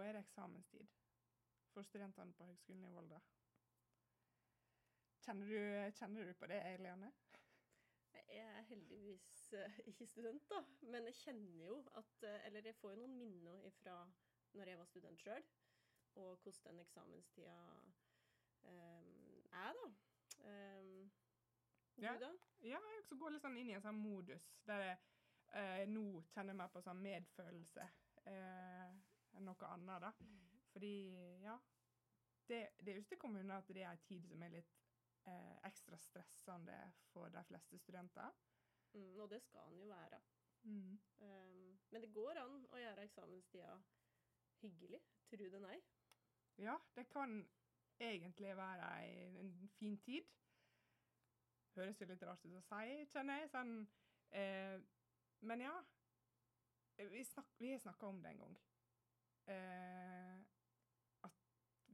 [0.00, 0.86] da er det eksamenstid
[1.74, 3.18] for studentene på Høgskolen i Volda.
[5.20, 5.58] Kjenner du,
[5.98, 7.10] kjenner du på det, Eliane?
[8.30, 9.26] Jeg er heldigvis
[9.58, 10.62] uh, ikke student, da.
[10.80, 13.98] Men jeg kjenner jo at uh, Eller jeg får jo noen minner fra
[14.56, 15.44] når jeg var student sjøl,
[16.18, 17.58] og hvordan den eksamenstida
[18.64, 19.92] um, er, da.
[20.40, 21.10] Um,
[21.96, 22.16] du, Ja.
[22.18, 22.32] da?
[22.60, 24.98] Ja, jeg også går litt sånn inn i en sånn modus der jeg
[25.54, 27.84] uh, nå kjenner meg på sånn medfølelse
[28.26, 29.00] eh,
[29.34, 30.12] enn noe annet, da.
[30.72, 30.94] Fordi,
[31.42, 31.58] ja
[32.50, 33.20] Det, det er jo ikke å
[33.54, 34.78] at det er en tid som er litt
[35.26, 36.78] eh, ekstra stressende
[37.12, 38.32] for de fleste studenter.
[38.94, 40.18] Mm, og det skal den jo være.
[40.62, 40.98] Mm.
[41.20, 43.76] Um, men det går an å gjøre eksamenstida
[44.60, 45.00] hyggelig,
[45.30, 45.78] tru det nei.
[46.58, 47.38] Ja, det kan
[48.00, 50.26] egentlig være ei- en fin tid.
[51.76, 53.50] Høres jo litt rart ut å si, kjenner jeg.
[53.54, 53.76] Sånn,
[54.32, 54.80] eh,
[55.40, 55.76] men ja.
[56.98, 58.56] Vi, snak, vi har snakka om det en gang.
[59.46, 60.36] Eh,
[61.22, 61.32] at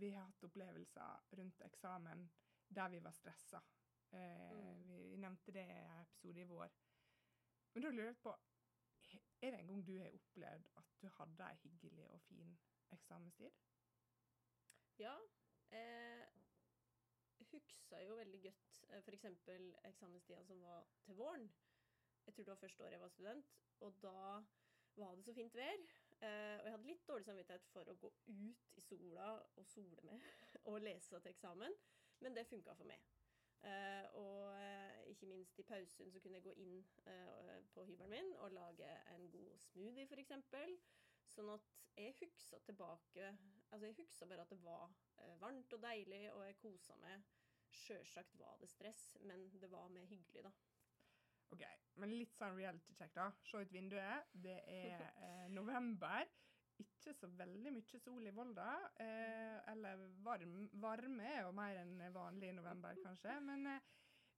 [0.00, 2.26] vi har hatt opplevelser rundt eksamen
[2.74, 3.60] der vi var stressa.
[4.12, 4.88] Eh, Mm.
[4.88, 6.70] Vi nevnte det i en episode i vår.
[7.74, 8.34] Men da lurer jeg på
[9.42, 12.58] Er det en gang du har opplevd at du hadde ei hyggelig og fin
[12.92, 13.50] eksamenstid?
[14.98, 15.18] Ja.
[15.70, 16.24] Eh,
[17.52, 19.24] huksa jo veldig godt eh, f.eks.
[19.84, 21.52] eksamenstida som var til våren.
[22.26, 24.12] Jeg tror det var første året jeg var student, og da
[24.96, 25.76] var det så fint vær.
[26.24, 29.28] Eh, og jeg hadde litt dårlig samvittighet for å gå ut i sola
[29.60, 30.24] og sole med
[30.70, 31.76] og lese til eksamen,
[32.24, 33.02] men det funka for meg.
[33.64, 36.82] Uh, og uh, ikke minst i pausen så kunne jeg gå inn
[37.72, 40.34] på hybelen min og lage en god smoothie, f.eks.
[41.32, 43.30] Sånn at jeg huksa tilbake
[43.72, 44.92] Altså, jeg huksa bare at det var
[45.40, 47.24] varmt og deilig, og jeg kosa meg.
[47.74, 50.52] Sjølsagt var det stress, men det var mer hyggelig, da.
[51.54, 51.64] OK,
[52.02, 53.28] men litt sånn reality check, da.
[53.46, 54.30] Se ut vinduet.
[54.46, 56.26] Det er eh, november.
[56.82, 58.70] Ikke så veldig mye sol i Volda.
[58.98, 63.36] Eh, eller varm, varme er jo mer enn vanlig i november, kanskje.
[63.46, 63.90] Men eh,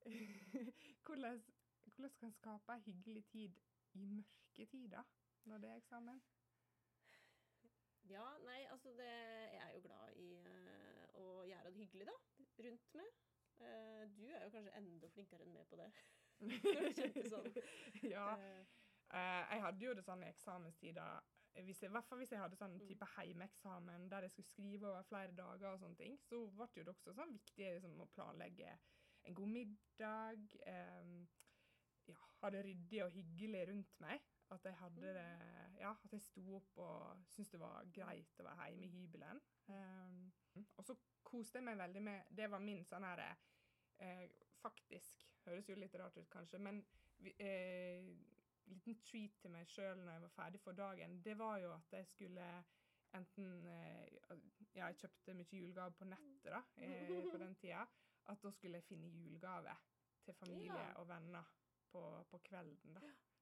[1.07, 1.41] hvordan,
[1.95, 3.61] hvordan kan en skape ei hyggelig tid
[3.97, 5.01] i mørketida
[5.49, 6.21] når det er eksamen?
[8.07, 12.19] Ja, nei, altså det Jeg er jo glad i eh, å gjøre det hyggelig, da.
[12.67, 13.17] Rundt meg.
[13.57, 15.89] Eh, du er jo kanskje enda flinkere enn meg på det.
[16.39, 17.49] Sånn.
[18.15, 18.27] ja.
[19.07, 21.07] Eh, jeg hadde jo det sånn i eksamenstida,
[21.57, 25.33] i hvert fall hvis jeg hadde sånn type heimeksamen der jeg skulle skrive over flere
[25.33, 28.75] dager, og sånne ting, så ble det jo også sånn viktig liksom, å planlegge
[29.27, 30.57] en god middag.
[30.69, 31.13] Eh,
[32.07, 34.23] ja, ha det ryddig og hyggelig rundt meg.
[34.53, 35.29] At jeg hadde det
[35.81, 39.41] Ja, at jeg sto opp og syntes det var greit å være hjemme i hybelen.
[39.67, 40.21] Um,
[40.79, 40.95] og så
[41.27, 44.23] koste jeg meg veldig med Det var min sånn her eh,
[44.61, 46.81] Faktisk høres jo litt rart ut, kanskje, men
[47.39, 48.07] eh,
[48.67, 51.93] liten treat til meg sjøl når jeg var ferdig for dagen, det var jo at
[51.99, 52.47] jeg skulle
[53.15, 54.17] enten eh,
[54.75, 57.85] Ja, jeg kjøpte mye julegave på nettet da, eh, på den tida.
[58.29, 59.73] At da skulle jeg finne julegave
[60.25, 60.91] til familie Ja.
[60.99, 61.47] og venner
[61.89, 62.93] på, på kvelden.
[62.97, 62.99] da.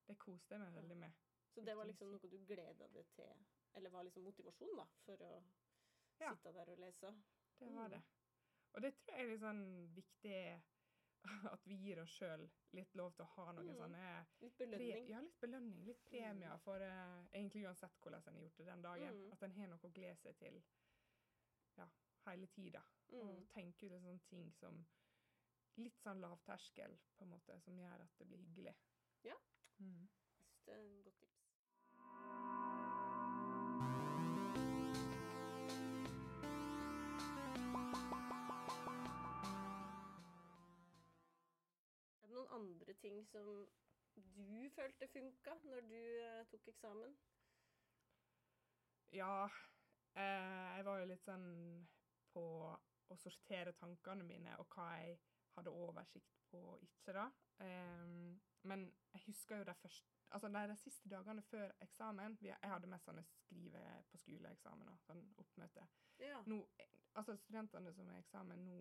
[0.07, 1.11] Det koste jeg meg veldig med.
[1.55, 3.45] så det var liksom noe du gleda deg til?
[3.75, 5.31] Eller var liksom motivasjon, da, for å
[6.21, 6.29] Ja.
[6.35, 7.11] sitte der og lese?
[7.59, 8.01] Det var det.
[8.73, 9.65] Og det tror jeg er litt sånn
[9.95, 10.61] viktig
[11.53, 12.43] at vi gir oss sjøl
[12.77, 13.77] litt lov til å ha noen Mm.
[13.79, 15.07] sånne Litt belønning.
[15.09, 15.83] Ja, litt belønning.
[15.85, 19.15] Litt premier for uh, egentlig uansett hvordan en har gjort det den dagen.
[19.23, 19.31] Mm.
[19.33, 20.61] At en har noe å glede seg til
[21.77, 21.87] ja,
[22.25, 22.83] hele tida.
[23.09, 23.47] Og Mm.
[23.53, 24.85] tenke ut sånne ting som
[25.77, 28.75] litt sånn lavterskel, på en måte, som gjør at det blir hyggelig.
[29.23, 29.35] Ja.
[29.79, 30.07] Mm.
[30.07, 31.44] Jeg Det er et godt tips.
[42.55, 43.67] Andre ting som
[44.15, 47.15] du følte funka når du eh, tok eksamen?
[49.15, 49.45] Ja,
[50.15, 51.47] eh, jeg var jo litt sånn
[52.33, 52.45] på
[53.11, 55.19] å sortere tankene mine og hva jeg
[55.55, 57.29] hadde oversikt på og ikke, da.
[57.63, 58.35] Em,
[58.67, 62.89] men jeg husker jo de første Altså de, siste dagene før eksamen vi, Jeg hadde
[62.91, 65.85] mest sånne skrive på skoleeksamener, sånn oppmøte.
[66.19, 66.41] Ja.
[66.49, 66.57] Nå,
[67.13, 68.79] altså Studentene som er eksamen nå,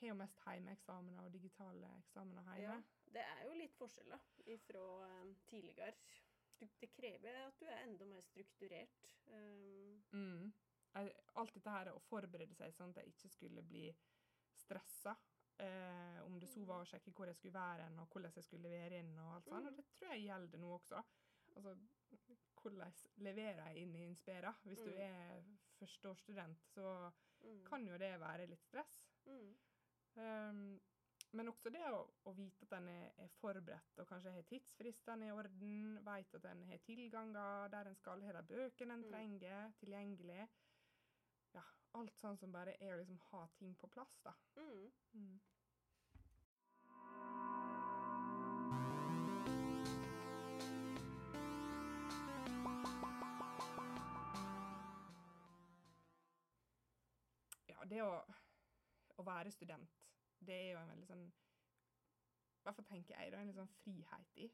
[0.00, 2.76] har jo mest hjemmeeksamener og digitale eksamener hjemme.
[2.76, 2.82] ja.
[3.16, 4.18] Det er jo litt forskjell da,
[4.52, 5.92] ifra eh, tidligere.
[6.80, 9.06] Det krever at du er enda mer strukturert.
[9.26, 10.52] Um, Mm.
[11.36, 13.90] Alt dette her å forberede seg sånn at jeg ikke skulle bli
[14.56, 15.12] stressa.
[15.58, 18.44] Eh, om det så var å sjekke hvor jeg skulle være hen, og hvordan jeg
[18.44, 19.12] skulle levere inn.
[19.18, 19.66] Og alt sånt.
[19.68, 21.02] Og det tror jeg gjelder nå også.
[21.56, 21.74] Altså,
[22.62, 22.92] hvordan
[23.24, 24.52] leverer jeg inn i Inspira?
[24.64, 24.98] Hvis du Mm.
[24.98, 25.44] er
[25.78, 27.12] førsteårsstudent, så
[27.44, 28.98] mm, kan jo det være litt stress.
[29.26, 29.56] mm.
[30.16, 30.80] Um,
[31.36, 35.26] men også det å, å vite at en er, er forberedt og kanskje har tidsfristene
[35.28, 39.10] i orden, vet at en har tilganger der en skal har de bøkene en Mm.
[39.10, 40.46] trenger, tilgjengelig.
[41.52, 41.64] Ja,
[42.00, 44.32] alt sånn som bare er å liksom ha ting på plass, da.
[44.56, 44.92] Mm.
[45.12, 45.40] Mm.
[57.68, 58.12] Ja, det å,
[59.18, 59.90] å være student,
[60.40, 63.68] det er jo en veldig sånn I hvert fall tenker jeg er en litt sånn
[63.78, 64.46] frihet i.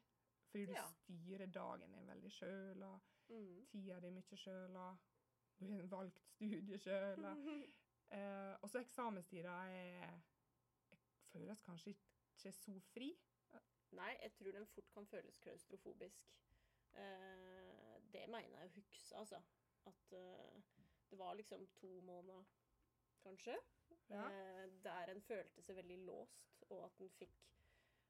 [0.51, 0.83] Fordi du Ja.
[0.85, 2.99] styrer dagen din veldig sjøl, og
[3.29, 3.65] Mm.
[3.71, 4.97] tida di mye sjøl, og
[5.59, 7.23] du har valgt studie sjøl.
[8.13, 10.19] Eh, og så eksamenstida er
[11.31, 13.07] føles kanskje ikke så fri.
[13.91, 16.27] Nei, jeg tror den fort kan føles klaustrofobisk.
[16.93, 19.41] Eh, det mener jeg å huske, altså.
[19.89, 20.61] At eh,
[21.09, 22.45] det var liksom to måneder,
[23.23, 23.55] kanskje,
[24.09, 24.25] Ja.
[24.29, 27.31] eh, der en følte seg veldig låst, og at en fikk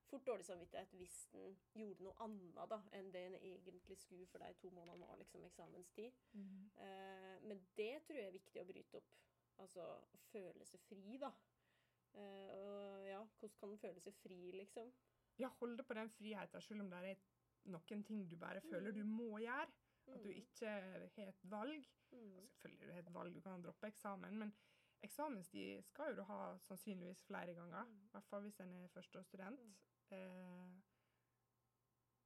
[0.09, 4.37] fort dårlig samvittighet hvis en gjorde noe annet da, enn det en egentlig skulle, for
[4.43, 6.13] de to månedene var liksom eksamenstid.
[6.77, 9.13] Eh, men det tror jeg er viktig å bryte opp.
[9.63, 11.31] Altså å føle seg fri, da.
[12.13, 14.91] Eh, og ja, hvordan kan en føle seg fri, liksom?
[15.39, 17.23] Ja, holde på den friheten selv om det er
[17.73, 19.69] noen ting du bare føler du må gjøre.
[20.13, 20.35] At du Mm.
[20.41, 20.67] ikke
[21.15, 21.85] har et valg.
[22.11, 22.37] Mm.
[22.43, 24.53] Og Selvfølgelig du har et valg, du kan droppe eksamen, men
[25.03, 27.83] eksamenstid skal jo du ha sannsynligvis flere ganger.
[27.89, 28.03] Mm.
[28.07, 29.59] I hvert fall hvis en er førsteårsstudent.
[30.11, 30.67] Eh,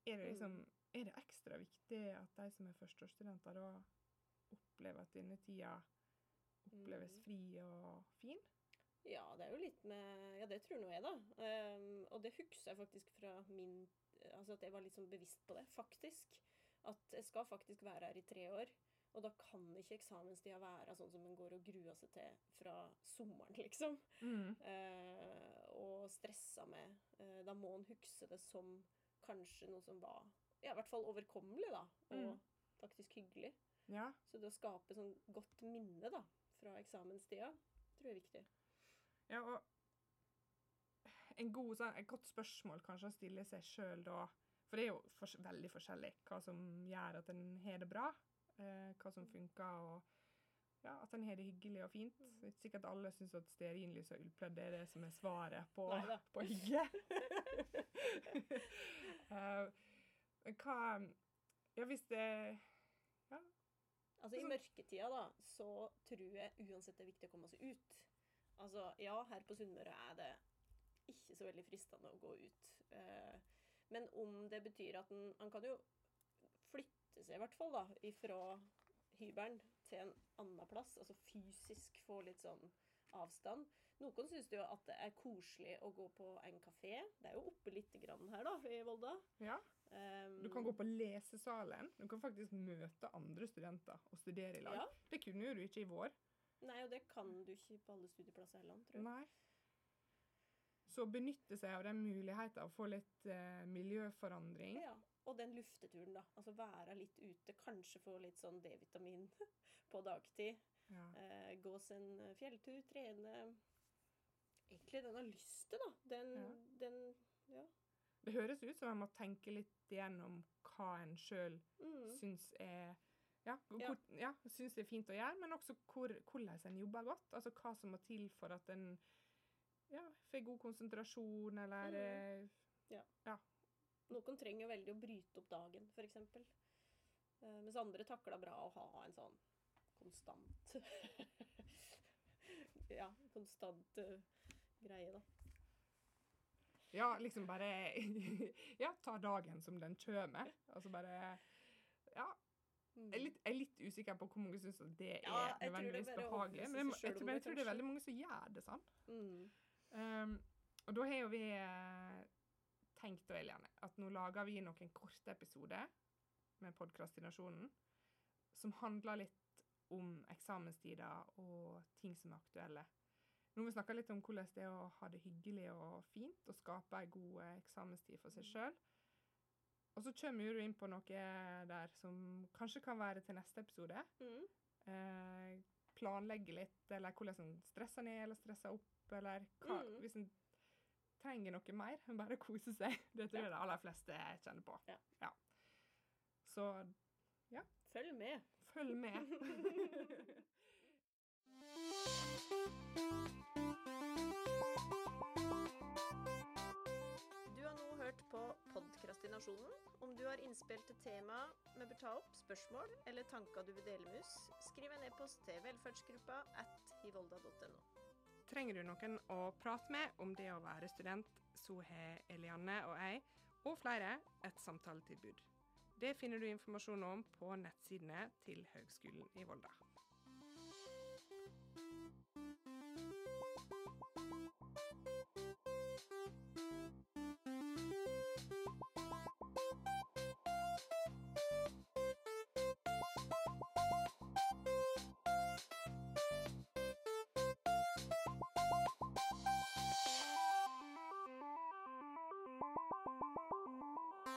[0.07, 0.65] er det liksom Mm.
[0.94, 3.83] Er det ekstra viktig at de som er førsteårsstudenter, da
[4.56, 5.74] opplever at denne tida
[6.65, 7.24] oppleves Mm.
[7.24, 8.39] fri og fin?
[9.06, 11.12] Ja, det er jo litt med Ja, det tror nå jeg, da.
[11.75, 13.88] Um, og det husker jeg faktisk fra min
[14.33, 16.39] Altså at jeg var litt sånn bevisst på det, faktisk.
[16.85, 18.65] At jeg skal faktisk være her i tre år.
[19.17, 22.73] Og da kan ikke eksamenstida være sånn som en går og gruer seg til fra
[23.15, 23.95] sommeren, liksom.
[24.21, 24.51] Mm.
[24.61, 26.93] Eh, og stressa med.
[27.17, 28.69] Eh, da må en huske det som
[29.25, 30.21] kanskje noe som var
[30.61, 31.81] ja, i hvert fall overkommelig, da.
[32.13, 32.39] Og Mm.
[32.79, 33.53] faktisk hyggelig.
[33.89, 34.11] Ja.
[34.29, 36.21] Så det å skape sånn godt minne da,
[36.59, 37.49] fra eksamenstida,
[37.97, 38.45] tror jeg er viktig.
[39.29, 39.61] Ja, og
[41.37, 44.27] en god, sånn, et godt spørsmål kanskje å stille seg sjøl da
[44.67, 46.57] For det er jo for, veldig forskjellig hva som
[46.89, 48.09] gjør at en har det bra.
[48.57, 50.01] Eh, hva som funker, og
[50.83, 52.18] ja, at en har det hyggelig og fint.
[52.19, 55.74] Det er ikke sikkert alle syns at stearinlys og ullpledd er det som er svaret
[55.75, 56.18] på, Neida.
[56.33, 56.83] på hygge.
[59.31, 59.68] uh,
[60.63, 60.80] hva
[61.77, 62.57] Ja, hvis det
[64.21, 68.00] Altså I mørketida da, så tror jeg uansett det er viktig å komme seg ut.
[68.57, 70.31] Altså, ja, her på Sunnmøre er det
[71.13, 72.71] ikke så veldig fristende å gå ut.
[72.98, 73.38] Eh,
[73.94, 75.77] men om det betyr at en Han kan jo
[76.71, 78.39] flytte seg i hvert fall, da, ifra
[79.17, 80.97] hybelen til en annen plass.
[81.01, 82.67] Altså fysisk få litt sånn
[83.17, 83.65] avstand.
[84.03, 86.99] Noen syns jo at det er koselig å gå på en kafé.
[87.17, 89.15] Det er jo oppe lite grann her, da, i Volda.
[89.41, 91.91] Ja, Um, du kan gå på lesesalen.
[91.97, 94.81] Du kan faktisk møte andre studenter og studere i lag.
[94.81, 94.85] Ja.
[95.11, 96.11] Det kunne jo du ikke i vår.
[96.67, 99.05] Nei, og det kan du ikke på alle studieplasser heller, tror jeg.
[99.05, 99.23] Nei.
[100.97, 104.79] Så benytte seg av den muligheten å få litt eh, miljøforandring.
[104.81, 104.95] Ja,
[105.29, 106.23] og den lufteturen, da.
[106.39, 109.27] Altså være litt ute, kanskje få litt sånn D-vitamin
[109.91, 110.57] på dagtid.
[110.89, 111.05] Ja.
[111.21, 113.33] Eh, gå seg en fjelltur, trene
[114.67, 115.91] Egentlig den har lyst til, da.
[116.15, 116.47] Den, Ja.
[116.81, 116.97] den
[117.47, 117.67] Ja.
[118.25, 122.10] Det høres ut som en må tenke litt igjennom hva en sjøl Mm.
[122.17, 122.98] syns er
[123.45, 123.93] ja, hvor, Ja.
[124.12, 127.31] ja, syns er fint å gjøre, men også hvor, hvordan en jobber godt.
[127.31, 128.98] Altså hva som må til for at en
[129.89, 132.50] ja, får god konsentrasjon, eller Mm.
[132.89, 133.38] eh,
[134.10, 136.15] Noen trenger veldig å bryte opp dagen, f.eks.
[137.41, 139.34] Uh, mens andre takler bra å ha en sånn
[140.00, 140.74] konstant
[142.89, 144.15] Ja, konstant uh,
[144.79, 145.22] greie, da.
[146.96, 147.67] Ja, liksom bare
[148.84, 150.53] Ja, ta dagen som den kommer.
[150.74, 151.38] Altså bare
[152.15, 152.29] Ja.
[152.96, 153.12] Mm.
[153.12, 156.08] Jeg er, litt, jeg er litt usikker på hvor mange syns det er Ja, nødvendigvis
[156.15, 156.70] behagelig.
[156.72, 158.82] Men jeg, jeg, tror- jeg det, tror det er veldig mange som gjør det sånn.
[159.12, 159.51] Mm.
[159.96, 160.38] Um,
[160.88, 162.20] og da har jo vi eh,
[163.00, 165.84] tenkt, da, Eliane, at nå lager vi noen korte episoder
[166.63, 167.67] med Podkrastinasjonen
[168.58, 169.44] som handler litt
[169.94, 172.84] om eksamenstider og ting som er aktuelle.
[173.53, 176.50] Nå har vi snakka litt om hvordan det er å ha det hyggelig og fint
[176.50, 178.79] og skape ei god eh, eksamenstid for seg sjøl.
[179.98, 181.22] Og så kommer du inn på noe
[181.72, 182.17] der som
[182.53, 184.03] kanskje kan være til neste episode.
[184.22, 184.44] Mm.
[184.94, 185.56] Eh,
[185.98, 189.99] planlegge litt, eller hvordan en stresser ned eller stresser opp, eller hva, Mm.
[190.01, 190.31] hvis en
[191.21, 192.93] trenger noe mer enn bare kose seg.
[193.17, 194.79] Det tror jeg de aller fleste kjenner på.
[195.21, 195.29] Ja.
[196.47, 196.85] Så
[197.93, 198.41] Følg med.
[198.73, 199.13] følg med.
[207.55, 208.41] Du har nå hørt på
[208.73, 209.71] Podkrastinasjonen.
[210.01, 211.39] Om du har innspill til tema
[211.77, 214.33] vi bør ta opp, spørsmål eller tanker du vil dele med oss,
[214.69, 217.97] skriv en e-post til velferdsgruppa at hivolda.no
[218.51, 222.96] trenger du noen å prate med om det å være student, så har Elianne og
[223.01, 223.22] jeg,
[223.68, 225.42] og flere, et samtaletilbud.
[226.01, 229.74] Det finner du informasjon om på nettsidene til Høgskolen i Volda.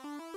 [0.03, 0.30] Bye.